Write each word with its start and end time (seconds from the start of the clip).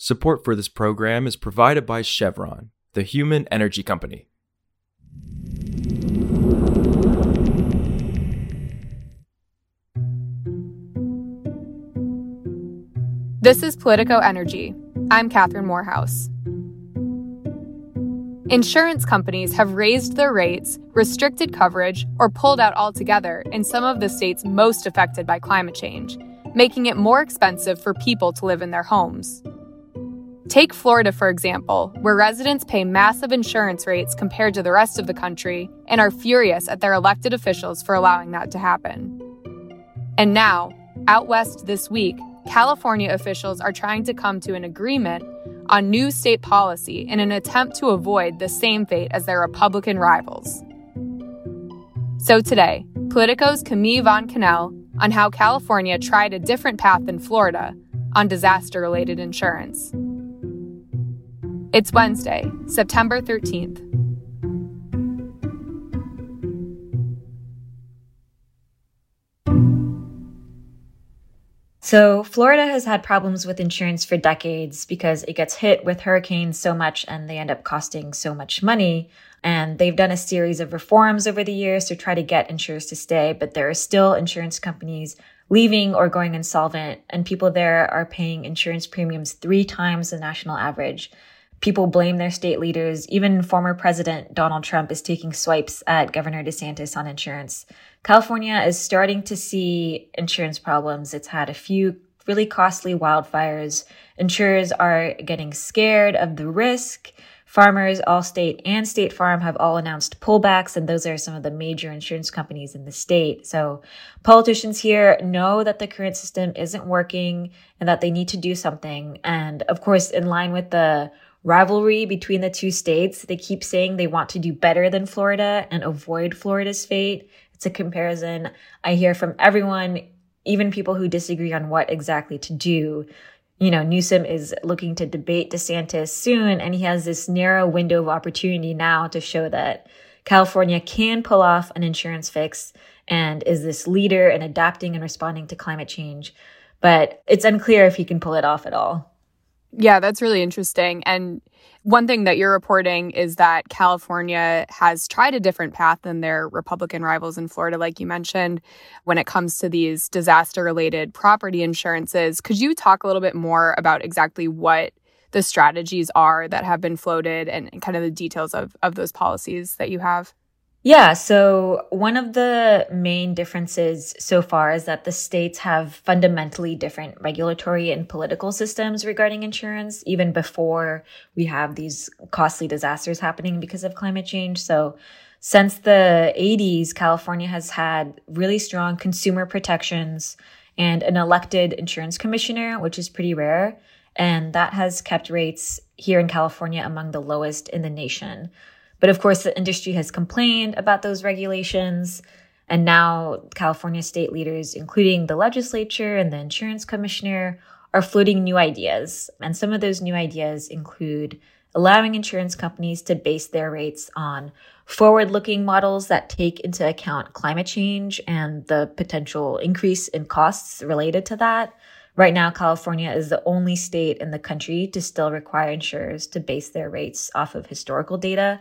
Support 0.00 0.44
for 0.44 0.54
this 0.54 0.68
program 0.68 1.26
is 1.26 1.34
provided 1.34 1.84
by 1.84 2.02
Chevron, 2.02 2.70
the 2.92 3.02
human 3.02 3.48
energy 3.48 3.82
company. 3.82 4.28
This 13.40 13.64
is 13.64 13.74
Politico 13.74 14.18
Energy. 14.18 14.72
I'm 15.10 15.28
Catherine 15.28 15.66
Morehouse. 15.66 16.28
Insurance 18.50 19.04
companies 19.04 19.52
have 19.52 19.72
raised 19.72 20.14
their 20.14 20.32
rates, 20.32 20.78
restricted 20.92 21.52
coverage, 21.52 22.06
or 22.20 22.30
pulled 22.30 22.60
out 22.60 22.74
altogether 22.74 23.42
in 23.50 23.64
some 23.64 23.82
of 23.82 23.98
the 23.98 24.08
states 24.08 24.44
most 24.44 24.86
affected 24.86 25.26
by 25.26 25.40
climate 25.40 25.74
change, 25.74 26.16
making 26.54 26.86
it 26.86 26.96
more 26.96 27.20
expensive 27.20 27.82
for 27.82 27.94
people 27.94 28.32
to 28.34 28.46
live 28.46 28.62
in 28.62 28.70
their 28.70 28.84
homes. 28.84 29.42
Take 30.48 30.72
Florida, 30.72 31.12
for 31.12 31.28
example, 31.28 31.92
where 32.00 32.16
residents 32.16 32.64
pay 32.64 32.82
massive 32.82 33.32
insurance 33.32 33.86
rates 33.86 34.14
compared 34.14 34.54
to 34.54 34.62
the 34.62 34.72
rest 34.72 34.98
of 34.98 35.06
the 35.06 35.12
country 35.12 35.68
and 35.88 36.00
are 36.00 36.10
furious 36.10 36.68
at 36.68 36.80
their 36.80 36.94
elected 36.94 37.34
officials 37.34 37.82
for 37.82 37.94
allowing 37.94 38.30
that 38.30 38.50
to 38.52 38.58
happen. 38.58 39.20
And 40.16 40.32
now, 40.32 40.70
out 41.06 41.28
west 41.28 41.66
this 41.66 41.90
week, 41.90 42.16
California 42.46 43.12
officials 43.12 43.60
are 43.60 43.72
trying 43.72 44.04
to 44.04 44.14
come 44.14 44.40
to 44.40 44.54
an 44.54 44.64
agreement 44.64 45.22
on 45.68 45.90
new 45.90 46.10
state 46.10 46.40
policy 46.40 47.06
in 47.06 47.20
an 47.20 47.30
attempt 47.30 47.76
to 47.76 47.88
avoid 47.88 48.38
the 48.38 48.48
same 48.48 48.86
fate 48.86 49.08
as 49.10 49.26
their 49.26 49.40
Republican 49.40 49.98
rivals. 49.98 50.62
So 52.16 52.40
today, 52.40 52.86
Politico's 53.10 53.62
Camille 53.62 54.02
von 54.02 54.26
Kaenel 54.26 54.74
on 54.98 55.10
how 55.10 55.28
California 55.28 55.98
tried 55.98 56.32
a 56.32 56.38
different 56.38 56.80
path 56.80 57.04
than 57.04 57.18
Florida 57.18 57.74
on 58.14 58.28
disaster 58.28 58.80
related 58.80 59.20
insurance. 59.20 59.92
It's 61.70 61.92
Wednesday, 61.92 62.50
September 62.66 63.20
13th. 63.20 63.84
So, 71.80 72.22
Florida 72.22 72.66
has 72.66 72.86
had 72.86 73.02
problems 73.02 73.46
with 73.46 73.60
insurance 73.60 74.06
for 74.06 74.16
decades 74.16 74.86
because 74.86 75.24
it 75.24 75.34
gets 75.34 75.54
hit 75.56 75.84
with 75.84 76.00
hurricanes 76.00 76.58
so 76.58 76.74
much 76.74 77.04
and 77.06 77.28
they 77.28 77.36
end 77.36 77.50
up 77.50 77.64
costing 77.64 78.14
so 78.14 78.34
much 78.34 78.62
money. 78.62 79.10
And 79.44 79.78
they've 79.78 79.94
done 79.94 80.10
a 80.10 80.16
series 80.16 80.60
of 80.60 80.72
reforms 80.72 81.26
over 81.26 81.44
the 81.44 81.52
years 81.52 81.84
to 81.86 81.96
try 81.96 82.14
to 82.14 82.22
get 82.22 82.48
insurers 82.48 82.86
to 82.86 82.96
stay, 82.96 83.36
but 83.38 83.52
there 83.52 83.68
are 83.68 83.74
still 83.74 84.14
insurance 84.14 84.58
companies 84.58 85.16
leaving 85.50 85.94
or 85.94 86.08
going 86.08 86.34
insolvent, 86.34 87.02
and 87.10 87.26
people 87.26 87.50
there 87.50 87.90
are 87.90 88.06
paying 88.06 88.46
insurance 88.46 88.86
premiums 88.86 89.32
three 89.32 89.64
times 89.64 90.10
the 90.10 90.18
national 90.18 90.56
average. 90.56 91.10
People 91.60 91.86
blame 91.88 92.18
their 92.18 92.30
state 92.30 92.60
leaders. 92.60 93.08
Even 93.08 93.42
former 93.42 93.74
President 93.74 94.34
Donald 94.34 94.64
Trump 94.64 94.92
is 94.92 95.02
taking 95.02 95.32
swipes 95.32 95.82
at 95.86 96.12
Governor 96.12 96.44
DeSantis 96.44 96.96
on 96.96 97.06
insurance. 97.06 97.66
California 98.04 98.62
is 98.66 98.78
starting 98.78 99.22
to 99.24 99.36
see 99.36 100.10
insurance 100.14 100.58
problems. 100.58 101.14
It's 101.14 101.28
had 101.28 101.50
a 101.50 101.54
few 101.54 101.96
really 102.28 102.46
costly 102.46 102.94
wildfires. 102.94 103.84
Insurers 104.18 104.70
are 104.70 105.14
getting 105.14 105.52
scared 105.52 106.14
of 106.14 106.36
the 106.36 106.46
risk. 106.46 107.12
Farmers, 107.46 107.98
Allstate, 108.06 108.60
and 108.66 108.86
State 108.86 109.10
Farm 109.10 109.40
have 109.40 109.56
all 109.56 109.78
announced 109.78 110.20
pullbacks, 110.20 110.76
and 110.76 110.86
those 110.86 111.06
are 111.06 111.16
some 111.16 111.34
of 111.34 111.42
the 111.42 111.50
major 111.50 111.90
insurance 111.90 112.30
companies 112.30 112.74
in 112.74 112.84
the 112.84 112.92
state. 112.92 113.46
So 113.46 113.80
politicians 114.22 114.78
here 114.80 115.18
know 115.22 115.64
that 115.64 115.78
the 115.78 115.86
current 115.86 116.18
system 116.18 116.52
isn't 116.54 116.84
working 116.84 117.50
and 117.80 117.88
that 117.88 118.02
they 118.02 118.10
need 118.10 118.28
to 118.28 118.36
do 118.36 118.54
something. 118.54 119.18
And 119.24 119.62
of 119.62 119.80
course, 119.80 120.10
in 120.10 120.26
line 120.26 120.52
with 120.52 120.68
the 120.68 121.10
rivalry 121.48 122.04
between 122.04 122.42
the 122.42 122.50
two 122.50 122.70
states, 122.70 123.22
they 123.22 123.36
keep 123.36 123.64
saying 123.64 123.96
they 123.96 124.06
want 124.06 124.28
to 124.28 124.38
do 124.38 124.52
better 124.52 124.90
than 124.90 125.06
Florida 125.06 125.66
and 125.70 125.82
avoid 125.82 126.36
Florida's 126.36 126.84
fate. 126.84 127.30
It's 127.54 127.64
a 127.64 127.70
comparison 127.70 128.50
I 128.84 128.94
hear 128.94 129.14
from 129.14 129.34
everyone, 129.38 130.00
even 130.44 130.70
people 130.70 130.94
who 130.94 131.08
disagree 131.08 131.54
on 131.54 131.70
what 131.70 131.90
exactly 131.90 132.38
to 132.40 132.52
do. 132.52 133.06
You 133.58 133.70
know, 133.70 133.82
Newsom 133.82 134.26
is 134.26 134.54
looking 134.62 134.94
to 134.96 135.06
debate 135.06 135.50
DeSantis 135.50 136.10
soon, 136.10 136.60
and 136.60 136.74
he 136.74 136.82
has 136.82 137.06
this 137.06 137.28
narrow 137.28 137.66
window 137.66 138.02
of 138.02 138.08
opportunity 138.08 138.74
now 138.74 139.08
to 139.08 139.20
show 139.20 139.48
that 139.48 139.88
California 140.24 140.80
can 140.80 141.22
pull 141.22 141.40
off 141.40 141.72
an 141.74 141.82
insurance 141.82 142.28
fix 142.28 142.74
and 143.08 143.42
is 143.44 143.62
this 143.62 143.88
leader 143.88 144.28
in 144.28 144.42
adapting 144.42 144.94
and 144.94 145.02
responding 145.02 145.46
to 145.46 145.56
climate 145.56 145.88
change. 145.88 146.34
But 146.82 147.22
it's 147.26 147.46
unclear 147.46 147.86
if 147.86 147.96
he 147.96 148.04
can 148.04 148.20
pull 148.20 148.34
it 148.34 148.44
off 148.44 148.66
at 148.66 148.74
all. 148.74 149.17
Yeah, 149.76 150.00
that's 150.00 150.22
really 150.22 150.42
interesting. 150.42 151.02
And 151.04 151.42
one 151.82 152.06
thing 152.06 152.24
that 152.24 152.38
you're 152.38 152.52
reporting 152.52 153.10
is 153.10 153.36
that 153.36 153.68
California 153.68 154.64
has 154.70 155.06
tried 155.06 155.34
a 155.34 155.40
different 155.40 155.74
path 155.74 155.98
than 156.02 156.20
their 156.20 156.48
Republican 156.48 157.02
rivals 157.02 157.36
in 157.38 157.48
Florida, 157.48 157.76
like 157.78 158.00
you 158.00 158.06
mentioned, 158.06 158.60
when 159.04 159.18
it 159.18 159.26
comes 159.26 159.58
to 159.58 159.68
these 159.68 160.08
disaster 160.08 160.64
related 160.64 161.12
property 161.12 161.62
insurances. 161.62 162.40
Could 162.40 162.58
you 162.58 162.74
talk 162.74 163.02
a 163.04 163.06
little 163.06 163.22
bit 163.22 163.34
more 163.34 163.74
about 163.78 164.04
exactly 164.04 164.48
what 164.48 164.92
the 165.32 165.42
strategies 165.42 166.10
are 166.14 166.48
that 166.48 166.64
have 166.64 166.80
been 166.80 166.96
floated 166.96 167.48
and 167.48 167.82
kind 167.82 167.96
of 167.96 168.02
the 168.02 168.10
details 168.10 168.54
of, 168.54 168.74
of 168.82 168.94
those 168.94 169.12
policies 169.12 169.76
that 169.76 169.90
you 169.90 169.98
have? 169.98 170.32
Yeah. 170.84 171.12
So 171.12 171.86
one 171.90 172.16
of 172.16 172.32
the 172.34 172.86
main 172.90 173.34
differences 173.34 174.14
so 174.18 174.40
far 174.40 174.72
is 174.72 174.84
that 174.84 175.04
the 175.04 175.12
states 175.12 175.58
have 175.58 175.94
fundamentally 175.94 176.76
different 176.76 177.20
regulatory 177.20 177.90
and 177.90 178.08
political 178.08 178.52
systems 178.52 179.04
regarding 179.04 179.42
insurance, 179.42 180.04
even 180.06 180.32
before 180.32 181.04
we 181.34 181.46
have 181.46 181.74
these 181.74 182.08
costly 182.30 182.68
disasters 182.68 183.18
happening 183.18 183.58
because 183.60 183.82
of 183.82 183.96
climate 183.96 184.24
change. 184.24 184.58
So 184.58 184.96
since 185.40 185.78
the 185.78 186.32
80s, 186.38 186.94
California 186.94 187.48
has 187.48 187.70
had 187.70 188.20
really 188.28 188.58
strong 188.58 188.96
consumer 188.96 189.46
protections 189.46 190.36
and 190.78 191.02
an 191.02 191.16
elected 191.16 191.72
insurance 191.72 192.16
commissioner, 192.16 192.78
which 192.78 192.98
is 192.98 193.08
pretty 193.08 193.34
rare. 193.34 193.80
And 194.14 194.52
that 194.52 194.72
has 194.74 195.02
kept 195.02 195.28
rates 195.28 195.80
here 195.96 196.20
in 196.20 196.28
California 196.28 196.82
among 196.84 197.10
the 197.10 197.20
lowest 197.20 197.68
in 197.68 197.82
the 197.82 197.90
nation. 197.90 198.50
But 199.00 199.10
of 199.10 199.20
course, 199.20 199.42
the 199.42 199.56
industry 199.56 199.92
has 199.92 200.10
complained 200.10 200.74
about 200.76 201.02
those 201.02 201.24
regulations. 201.24 202.22
And 202.68 202.84
now 202.84 203.42
California 203.54 204.02
state 204.02 204.32
leaders, 204.32 204.74
including 204.74 205.26
the 205.26 205.36
legislature 205.36 206.16
and 206.16 206.32
the 206.32 206.38
insurance 206.38 206.84
commissioner, 206.84 207.60
are 207.94 208.02
floating 208.02 208.44
new 208.44 208.58
ideas. 208.58 209.30
And 209.40 209.56
some 209.56 209.72
of 209.72 209.80
those 209.80 210.00
new 210.00 210.14
ideas 210.14 210.68
include 210.68 211.40
allowing 211.74 212.14
insurance 212.14 212.54
companies 212.54 213.02
to 213.02 213.14
base 213.14 213.46
their 213.46 213.70
rates 213.70 214.10
on 214.16 214.52
forward 214.84 215.30
looking 215.30 215.64
models 215.64 216.08
that 216.08 216.30
take 216.30 216.60
into 216.60 216.86
account 216.86 217.34
climate 217.34 217.66
change 217.66 218.20
and 218.26 218.66
the 218.66 218.90
potential 218.96 219.58
increase 219.58 220.08
in 220.08 220.24
costs 220.24 220.82
related 220.82 221.26
to 221.26 221.36
that. 221.36 221.74
Right 222.18 222.34
now, 222.34 222.50
California 222.50 223.12
is 223.12 223.28
the 223.28 223.44
only 223.46 223.76
state 223.76 224.18
in 224.18 224.32
the 224.32 224.40
country 224.40 224.88
to 224.88 225.00
still 225.00 225.30
require 225.30 225.70
insurers 225.70 226.26
to 226.26 226.40
base 226.40 226.68
their 226.68 226.90
rates 226.90 227.30
off 227.32 227.54
of 227.54 227.66
historical 227.66 228.18
data. 228.18 228.58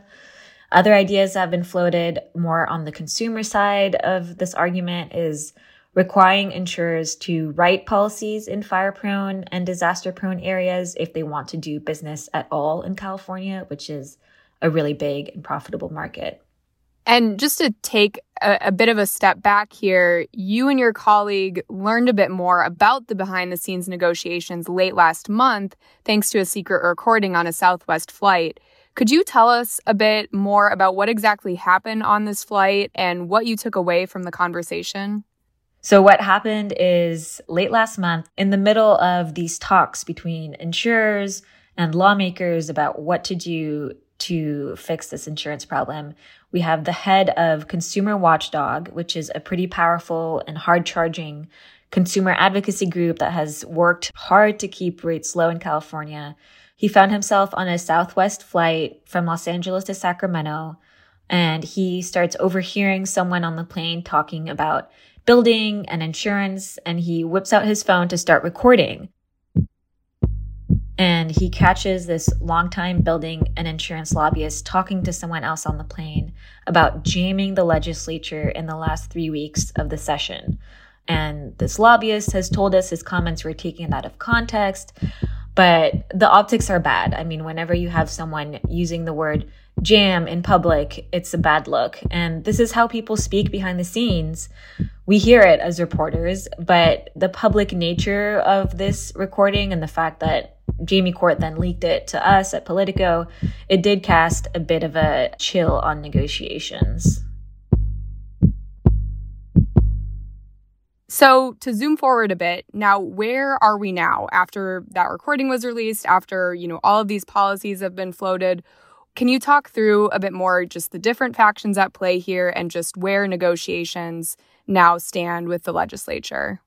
Other 0.71 0.93
ideas 0.93 1.33
that 1.33 1.39
have 1.39 1.49
been 1.49 1.63
floated 1.63 2.19
more 2.35 2.69
on 2.69 2.85
the 2.85 2.91
consumer 2.91 3.41
side 3.41 3.95
of 3.95 4.37
this 4.37 4.53
argument 4.53 5.15
is 5.15 5.53
requiring 5.95 6.51
insurers 6.51 7.15
to 7.15 7.49
write 7.53 7.87
policies 7.87 8.47
in 8.47 8.61
fire 8.61 8.91
prone 8.91 9.43
and 9.45 9.65
disaster 9.65 10.11
prone 10.11 10.39
areas 10.41 10.95
if 10.99 11.13
they 11.13 11.23
want 11.23 11.47
to 11.47 11.57
do 11.57 11.79
business 11.79 12.29
at 12.35 12.47
all 12.51 12.83
in 12.83 12.95
California, 12.95 13.65
which 13.69 13.89
is 13.89 14.19
a 14.61 14.69
really 14.69 14.93
big 14.93 15.29
and 15.29 15.43
profitable 15.43 15.91
market. 15.91 16.43
And 17.07 17.39
just 17.39 17.57
to 17.59 17.73
take 17.83 18.19
a, 18.41 18.57
a, 18.63 18.71
bit 18.71 18.89
of 18.89 18.97
a 18.97 19.07
step 19.07 19.41
back 19.41 19.71
here, 19.71 20.27
you 20.33 20.67
and 20.67 20.77
your 20.77 20.91
colleague 20.91 21.63
learned 21.69 22.09
a 22.09 22.13
bit 22.13 22.29
more 22.29 22.63
about 22.63 23.07
the 23.07 23.15
behind 23.15 23.49
the 23.49 23.55
scenes 23.55 23.87
negotiations 23.87 24.67
late 24.67 24.93
last 24.93 25.29
month, 25.29 25.77
thanks 26.03 26.29
to 26.31 26.39
a 26.39 26.45
secret 26.45 26.85
recording 26.85 27.33
on 27.33 27.47
a 27.47 27.53
Southwest 27.53 28.11
flight. 28.11 28.59
Could 28.95 29.09
you 29.09 29.23
tell 29.23 29.47
us 29.47 29.79
a 29.87 29.93
bit 29.93 30.33
more 30.33 30.67
about 30.67 30.97
what 30.97 31.07
exactly 31.07 31.55
happened 31.55 32.03
on 32.03 32.25
this 32.25 32.43
flight 32.43 32.91
and 32.93 33.29
what 33.29 33.45
you 33.45 33.55
took 33.55 33.77
away 33.77 34.05
from 34.05 34.23
the 34.23 34.31
conversation? 34.31 35.23
So, 35.79 36.01
what 36.01 36.19
happened 36.19 36.73
is 36.77 37.39
late 37.47 37.71
last 37.71 37.97
month, 37.97 38.27
in 38.37 38.49
the 38.49 38.57
middle 38.57 38.97
of 38.97 39.35
these 39.35 39.57
talks 39.57 40.03
between 40.03 40.55
insurers 40.55 41.41
and 41.77 41.95
lawmakers 41.95 42.69
about 42.69 42.99
what 42.99 43.23
to 43.25 43.35
do 43.35 43.93
to 44.19 44.75
fix 44.75 45.09
this 45.09 45.27
insurance 45.27 45.65
problem, 45.65 46.13
we 46.51 46.61
have 46.61 46.83
the 46.83 46.91
head 46.91 47.29
of 47.31 47.67
Consumer 47.67 48.17
Watchdog, 48.17 48.89
which 48.89 49.15
is 49.15 49.31
a 49.35 49.39
pretty 49.39 49.67
powerful 49.67 50.43
and 50.47 50.57
hard 50.57 50.85
charging 50.85 51.47
consumer 51.91 52.35
advocacy 52.37 52.85
group 52.85 53.19
that 53.19 53.33
has 53.33 53.65
worked 53.65 54.11
hard 54.15 54.59
to 54.59 54.67
keep 54.67 55.03
rates 55.03 55.35
low 55.35 55.49
in 55.49 55.59
California. 55.59 56.35
He 56.75 56.87
found 56.87 57.11
himself 57.11 57.49
on 57.53 57.67
a 57.67 57.77
Southwest 57.77 58.43
flight 58.43 59.01
from 59.05 59.25
Los 59.25 59.47
Angeles 59.47 59.85
to 59.85 59.93
Sacramento, 59.93 60.77
and 61.29 61.63
he 61.63 62.01
starts 62.01 62.35
overhearing 62.39 63.05
someone 63.05 63.43
on 63.43 63.55
the 63.55 63.63
plane 63.63 64.03
talking 64.03 64.49
about 64.49 64.89
building 65.25 65.87
and 65.89 66.01
insurance, 66.01 66.77
and 66.85 66.99
he 66.99 67.23
whips 67.23 67.51
out 67.51 67.65
his 67.65 67.83
phone 67.83 68.07
to 68.07 68.17
start 68.17 68.43
recording. 68.43 69.09
And 70.97 71.29
he 71.29 71.49
catches 71.49 72.05
this 72.05 72.29
longtime 72.41 73.01
building 73.01 73.53
and 73.55 73.67
insurance 73.67 74.13
lobbyist 74.13 74.65
talking 74.65 75.03
to 75.03 75.13
someone 75.13 75.43
else 75.43 75.65
on 75.65 75.77
the 75.77 75.83
plane 75.83 76.33
about 76.65 77.03
jamming 77.03 77.53
the 77.53 77.63
legislature 77.63 78.49
in 78.49 78.65
the 78.65 78.75
last 78.75 79.11
three 79.11 79.29
weeks 79.29 79.71
of 79.75 79.89
the 79.89 79.97
session. 79.97 80.57
And 81.07 81.57
this 81.57 81.79
lobbyist 81.79 82.31
has 82.31 82.49
told 82.49 82.73
us 82.73 82.89
his 82.89 83.03
comments 83.03 83.43
were 83.43 83.53
taken 83.53 83.93
out 83.93 84.05
of 84.05 84.19
context, 84.19 84.97
but 85.55 86.09
the 86.13 86.29
optics 86.29 86.69
are 86.69 86.79
bad. 86.79 87.13
I 87.13 87.23
mean, 87.23 87.43
whenever 87.43 87.73
you 87.73 87.89
have 87.89 88.09
someone 88.09 88.59
using 88.67 89.05
the 89.05 89.13
word 89.13 89.49
jam 89.81 90.27
in 90.27 90.41
public, 90.43 91.07
it's 91.11 91.33
a 91.33 91.37
bad 91.37 91.67
look. 91.67 91.99
And 92.09 92.43
this 92.43 92.59
is 92.59 92.71
how 92.71 92.87
people 92.87 93.15
speak 93.15 93.51
behind 93.51 93.79
the 93.79 93.83
scenes. 93.83 94.49
We 95.05 95.19
hear 95.19 95.41
it 95.41 95.59
as 95.59 95.79
reporters, 95.79 96.47
but 96.59 97.11
the 97.15 97.29
public 97.29 97.71
nature 97.71 98.39
of 98.39 98.77
this 98.77 99.13
recording 99.15 99.71
and 99.71 99.81
the 99.81 99.87
fact 99.87 100.19
that 100.19 100.56
Jamie 100.83 101.11
Court 101.11 101.39
then 101.39 101.57
leaked 101.57 101.83
it 101.83 102.07
to 102.07 102.27
us 102.27 102.53
at 102.53 102.65
Politico, 102.65 103.27
it 103.67 103.81
did 103.81 104.03
cast 104.03 104.47
a 104.53 104.59
bit 104.59 104.83
of 104.83 104.95
a 104.95 105.31
chill 105.39 105.79
on 105.79 106.01
negotiations. 106.01 107.23
So, 111.09 111.53
to 111.61 111.73
zoom 111.73 111.95
forward 111.95 112.31
a 112.31 112.35
bit, 112.35 112.65
now 112.73 112.99
where 112.99 113.61
are 113.63 113.77
we 113.77 113.91
now 113.91 114.27
after 114.31 114.83
that 114.89 115.09
recording 115.09 115.47
was 115.47 115.63
released, 115.63 116.05
after, 116.05 116.53
you 116.53 116.67
know, 116.67 116.79
all 116.83 116.99
of 116.99 117.07
these 117.07 117.23
policies 117.23 117.79
have 117.79 117.95
been 117.95 118.11
floated? 118.11 118.61
Can 119.15 119.27
you 119.27 119.39
talk 119.39 119.69
through 119.69 120.09
a 120.09 120.19
bit 120.19 120.33
more 120.33 120.65
just 120.65 120.91
the 120.91 120.99
different 120.99 121.35
factions 121.35 121.77
at 121.77 121.93
play 121.93 122.19
here 122.19 122.49
and 122.49 122.69
just 122.69 122.97
where 122.97 123.25
negotiations 123.25 124.37
now 124.67 124.97
stand 124.99 125.47
with 125.47 125.63
the 125.63 125.73
legislature? 125.73 126.61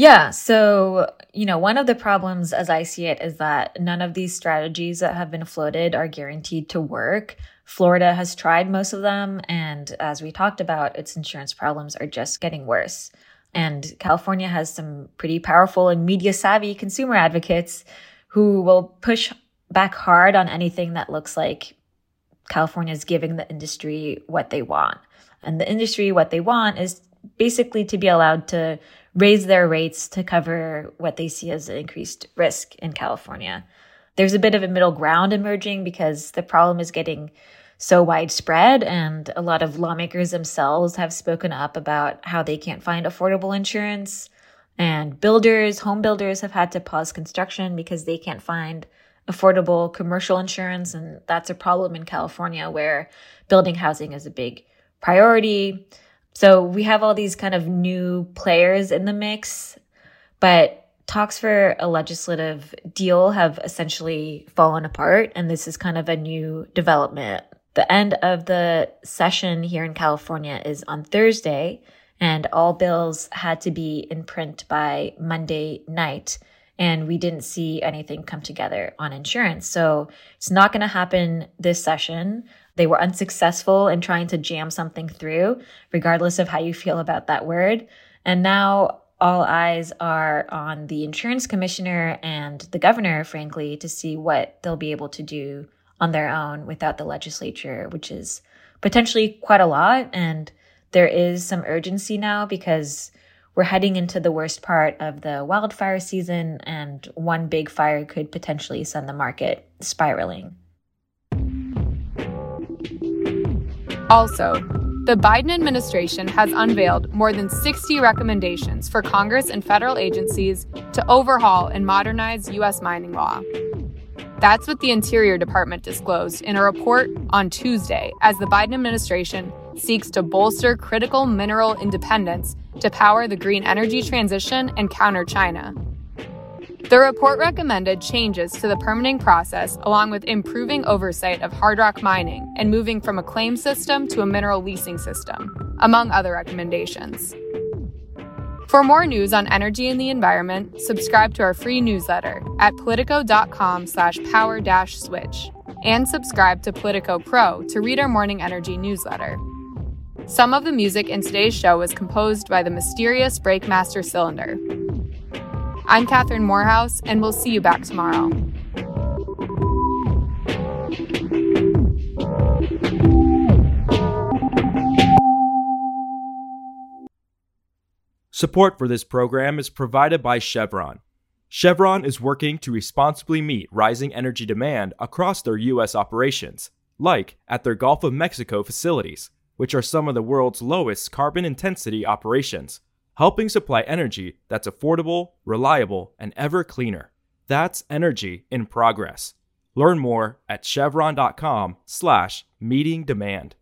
Yeah. 0.00 0.30
So, 0.30 1.12
you 1.34 1.44
know, 1.44 1.58
one 1.58 1.76
of 1.76 1.86
the 1.86 1.94
problems 1.94 2.54
as 2.54 2.70
I 2.70 2.84
see 2.84 3.04
it 3.04 3.20
is 3.20 3.36
that 3.36 3.78
none 3.78 4.00
of 4.00 4.14
these 4.14 4.34
strategies 4.34 5.00
that 5.00 5.14
have 5.14 5.30
been 5.30 5.44
floated 5.44 5.94
are 5.94 6.08
guaranteed 6.08 6.70
to 6.70 6.80
work. 6.80 7.36
Florida 7.66 8.14
has 8.14 8.34
tried 8.34 8.70
most 8.70 8.94
of 8.94 9.02
them. 9.02 9.42
And 9.46 9.94
as 10.00 10.22
we 10.22 10.32
talked 10.32 10.62
about, 10.62 10.96
its 10.96 11.16
insurance 11.16 11.52
problems 11.52 11.96
are 11.96 12.06
just 12.06 12.40
getting 12.40 12.64
worse. 12.64 13.10
And 13.52 13.92
California 13.98 14.48
has 14.48 14.72
some 14.72 15.10
pretty 15.18 15.38
powerful 15.38 15.90
and 15.90 16.06
media 16.06 16.32
savvy 16.32 16.74
consumer 16.74 17.14
advocates 17.14 17.84
who 18.28 18.62
will 18.62 18.96
push 19.02 19.34
back 19.70 19.94
hard 19.94 20.34
on 20.34 20.48
anything 20.48 20.94
that 20.94 21.10
looks 21.10 21.36
like 21.36 21.74
California 22.48 22.94
is 22.94 23.04
giving 23.04 23.36
the 23.36 23.50
industry 23.50 24.22
what 24.28 24.48
they 24.48 24.62
want. 24.62 24.96
And 25.42 25.60
the 25.60 25.70
industry, 25.70 26.10
what 26.10 26.30
they 26.30 26.40
want 26.40 26.78
is 26.78 27.02
basically 27.36 27.84
to 27.84 27.98
be 27.98 28.08
allowed 28.08 28.48
to 28.48 28.78
raise 29.14 29.46
their 29.46 29.66
rates 29.68 30.08
to 30.08 30.22
cover 30.22 30.92
what 30.98 31.16
they 31.16 31.28
see 31.28 31.50
as 31.50 31.68
increased 31.68 32.26
risk 32.36 32.74
in 32.76 32.92
California. 32.92 33.64
There's 34.16 34.34
a 34.34 34.38
bit 34.38 34.54
of 34.54 34.62
a 34.62 34.68
middle 34.68 34.92
ground 34.92 35.32
emerging 35.32 35.84
because 35.84 36.32
the 36.32 36.42
problem 36.42 36.80
is 36.80 36.90
getting 36.90 37.30
so 37.78 38.02
widespread, 38.02 38.82
and 38.82 39.32
a 39.34 39.40
lot 39.40 39.62
of 39.62 39.78
lawmakers 39.78 40.32
themselves 40.32 40.96
have 40.96 41.14
spoken 41.14 41.50
up 41.50 41.78
about 41.78 42.24
how 42.26 42.42
they 42.42 42.58
can't 42.58 42.82
find 42.82 43.06
affordable 43.06 43.56
insurance. 43.56 44.28
And 44.76 45.18
builders, 45.18 45.78
home 45.78 46.02
builders 46.02 46.42
have 46.42 46.52
had 46.52 46.72
to 46.72 46.80
pause 46.80 47.10
construction 47.10 47.76
because 47.76 48.04
they 48.04 48.18
can't 48.18 48.42
find 48.42 48.86
affordable 49.26 49.92
commercial 49.92 50.38
insurance. 50.38 50.92
And 50.92 51.20
that's 51.26 51.48
a 51.48 51.54
problem 51.54 51.96
in 51.96 52.04
California 52.04 52.68
where 52.68 53.08
building 53.48 53.76
housing 53.76 54.12
is 54.12 54.26
a 54.26 54.30
big 54.30 54.64
priority. 55.00 55.86
So 56.34 56.62
we 56.62 56.84
have 56.84 57.02
all 57.02 57.14
these 57.14 57.36
kind 57.36 57.54
of 57.54 57.66
new 57.66 58.24
players 58.34 58.92
in 58.92 59.04
the 59.04 59.12
mix, 59.12 59.78
but 60.38 60.88
talks 61.06 61.38
for 61.38 61.76
a 61.78 61.88
legislative 61.88 62.74
deal 62.94 63.32
have 63.32 63.58
essentially 63.64 64.46
fallen 64.54 64.84
apart. 64.84 65.32
And 65.34 65.50
this 65.50 65.66
is 65.66 65.76
kind 65.76 65.98
of 65.98 66.08
a 66.08 66.16
new 66.16 66.66
development. 66.74 67.44
The 67.74 67.90
end 67.92 68.14
of 68.14 68.46
the 68.46 68.90
session 69.04 69.62
here 69.62 69.84
in 69.84 69.94
California 69.94 70.62
is 70.64 70.84
on 70.86 71.04
Thursday, 71.04 71.82
and 72.20 72.46
all 72.52 72.72
bills 72.72 73.28
had 73.32 73.60
to 73.62 73.70
be 73.70 74.06
in 74.10 74.24
print 74.24 74.64
by 74.68 75.14
Monday 75.18 75.82
night 75.88 76.38
and 76.80 77.06
we 77.06 77.18
didn't 77.18 77.42
see 77.42 77.82
anything 77.82 78.22
come 78.22 78.40
together 78.40 78.94
on 78.98 79.12
insurance. 79.12 79.66
So 79.66 80.08
it's 80.36 80.50
not 80.50 80.72
going 80.72 80.80
to 80.80 80.86
happen 80.86 81.46
this 81.58 81.84
session. 81.84 82.44
They 82.76 82.86
were 82.86 83.00
unsuccessful 83.00 83.88
in 83.88 84.00
trying 84.00 84.28
to 84.28 84.38
jam 84.38 84.70
something 84.70 85.06
through, 85.06 85.60
regardless 85.92 86.38
of 86.38 86.48
how 86.48 86.58
you 86.58 86.72
feel 86.72 86.98
about 86.98 87.26
that 87.26 87.44
word. 87.44 87.86
And 88.24 88.42
now 88.42 89.02
all 89.20 89.42
eyes 89.42 89.92
are 90.00 90.46
on 90.50 90.86
the 90.86 91.04
insurance 91.04 91.46
commissioner 91.46 92.18
and 92.22 92.62
the 92.72 92.78
governor, 92.78 93.24
frankly, 93.24 93.76
to 93.76 93.88
see 93.88 94.16
what 94.16 94.58
they'll 94.62 94.76
be 94.76 94.92
able 94.92 95.10
to 95.10 95.22
do 95.22 95.68
on 96.00 96.12
their 96.12 96.30
own 96.30 96.64
without 96.64 96.96
the 96.96 97.04
legislature, 97.04 97.90
which 97.90 98.10
is 98.10 98.40
potentially 98.80 99.38
quite 99.42 99.60
a 99.60 99.66
lot. 99.66 100.08
And 100.14 100.50
there 100.92 101.06
is 101.06 101.44
some 101.44 101.62
urgency 101.66 102.16
now 102.16 102.46
because 102.46 103.12
we're 103.54 103.64
heading 103.64 103.96
into 103.96 104.20
the 104.20 104.30
worst 104.30 104.62
part 104.62 104.96
of 105.00 105.22
the 105.22 105.44
wildfire 105.44 106.00
season, 106.00 106.58
and 106.62 107.06
one 107.14 107.48
big 107.48 107.68
fire 107.68 108.04
could 108.04 108.30
potentially 108.30 108.84
send 108.84 109.08
the 109.08 109.12
market 109.12 109.68
spiraling. 109.80 110.56
Also, 114.08 114.54
the 115.04 115.16
Biden 115.16 115.50
administration 115.50 116.28
has 116.28 116.52
unveiled 116.52 117.12
more 117.12 117.32
than 117.32 117.48
60 117.48 118.00
recommendations 118.00 118.88
for 118.88 119.02
Congress 119.02 119.50
and 119.50 119.64
federal 119.64 119.98
agencies 119.98 120.66
to 120.92 121.04
overhaul 121.08 121.66
and 121.66 121.86
modernize 121.86 122.48
U.S. 122.50 122.82
mining 122.82 123.12
law. 123.12 123.42
That's 124.40 124.66
what 124.66 124.80
the 124.80 124.90
Interior 124.90 125.36
Department 125.36 125.82
disclosed 125.82 126.42
in 126.42 126.56
a 126.56 126.62
report 126.62 127.10
on 127.30 127.50
Tuesday 127.50 128.12
as 128.22 128.38
the 128.38 128.46
Biden 128.46 128.74
administration 128.74 129.52
seeks 129.80 130.10
to 130.10 130.22
bolster 130.22 130.76
critical 130.76 131.26
mineral 131.26 131.74
independence 131.80 132.56
to 132.80 132.90
power 132.90 133.26
the 133.26 133.36
green 133.36 133.64
energy 133.64 134.02
transition 134.02 134.70
and 134.76 134.90
counter 134.90 135.24
China. 135.24 135.74
The 136.90 136.98
report 136.98 137.38
recommended 137.38 138.00
changes 138.00 138.50
to 138.52 138.66
the 138.66 138.76
permitting 138.76 139.18
process 139.18 139.78
along 139.82 140.10
with 140.10 140.24
improving 140.24 140.84
oversight 140.86 141.40
of 141.42 141.52
hard 141.52 141.78
rock 141.78 142.02
mining 142.02 142.52
and 142.56 142.70
moving 142.70 143.00
from 143.00 143.18
a 143.18 143.22
claim 143.22 143.56
system 143.56 144.08
to 144.08 144.22
a 144.22 144.26
mineral 144.26 144.62
leasing 144.62 144.98
system, 144.98 145.76
among 145.80 146.10
other 146.10 146.32
recommendations. 146.32 147.34
For 148.66 148.84
more 148.84 149.04
news 149.04 149.32
on 149.32 149.46
energy 149.48 149.88
and 149.88 150.00
the 150.00 150.10
environment, 150.10 150.80
subscribe 150.80 151.34
to 151.34 151.42
our 151.42 151.54
free 151.54 151.80
newsletter 151.80 152.42
at 152.60 152.76
politico.com 152.76 153.86
slash 153.86 154.18
power 154.30 154.60
switch 154.86 155.50
and 155.84 156.08
subscribe 156.08 156.62
to 156.62 156.72
Politico 156.72 157.18
Pro 157.18 157.62
to 157.68 157.80
read 157.80 157.98
our 157.98 158.08
morning 158.08 158.42
energy 158.42 158.76
newsletter. 158.76 159.36
Some 160.30 160.54
of 160.54 160.64
the 160.64 160.70
music 160.70 161.08
in 161.08 161.22
today's 161.22 161.54
show 161.54 161.78
was 161.78 161.92
composed 161.92 162.48
by 162.48 162.62
the 162.62 162.70
mysterious 162.70 163.36
Breakmaster 163.36 164.04
Cylinder. 164.04 164.56
I'm 165.86 166.06
Catherine 166.06 166.44
Morehouse, 166.44 167.00
and 167.04 167.20
we'll 167.20 167.32
see 167.32 167.50
you 167.50 167.60
back 167.60 167.82
tomorrow. 167.82 168.30
Support 178.30 178.78
for 178.78 178.86
this 178.86 179.02
program 179.02 179.58
is 179.58 179.68
provided 179.68 180.22
by 180.22 180.38
Chevron. 180.38 181.00
Chevron 181.48 182.04
is 182.04 182.20
working 182.20 182.56
to 182.58 182.70
responsibly 182.70 183.42
meet 183.42 183.68
rising 183.72 184.14
energy 184.14 184.46
demand 184.46 184.94
across 185.00 185.42
their 185.42 185.56
U.S. 185.56 185.96
operations, 185.96 186.70
like 187.00 187.36
at 187.48 187.64
their 187.64 187.74
Gulf 187.74 188.04
of 188.04 188.12
Mexico 188.12 188.62
facilities 188.62 189.30
which 189.60 189.74
are 189.74 189.82
some 189.82 190.08
of 190.08 190.14
the 190.14 190.22
world's 190.22 190.62
lowest 190.62 191.12
carbon 191.12 191.44
intensity 191.44 192.06
operations, 192.06 192.80
helping 193.18 193.46
supply 193.46 193.82
energy 193.82 194.38
that's 194.48 194.66
affordable, 194.66 195.32
reliable, 195.44 196.14
and 196.18 196.32
ever 196.34 196.64
cleaner. 196.64 197.10
That's 197.46 197.84
energy 197.90 198.46
in 198.50 198.64
progress. 198.64 199.34
Learn 199.74 199.98
more 199.98 200.40
at 200.48 200.64
chevron.com/slash 200.64 202.46
meeting 202.58 203.04
demand. 203.04 203.54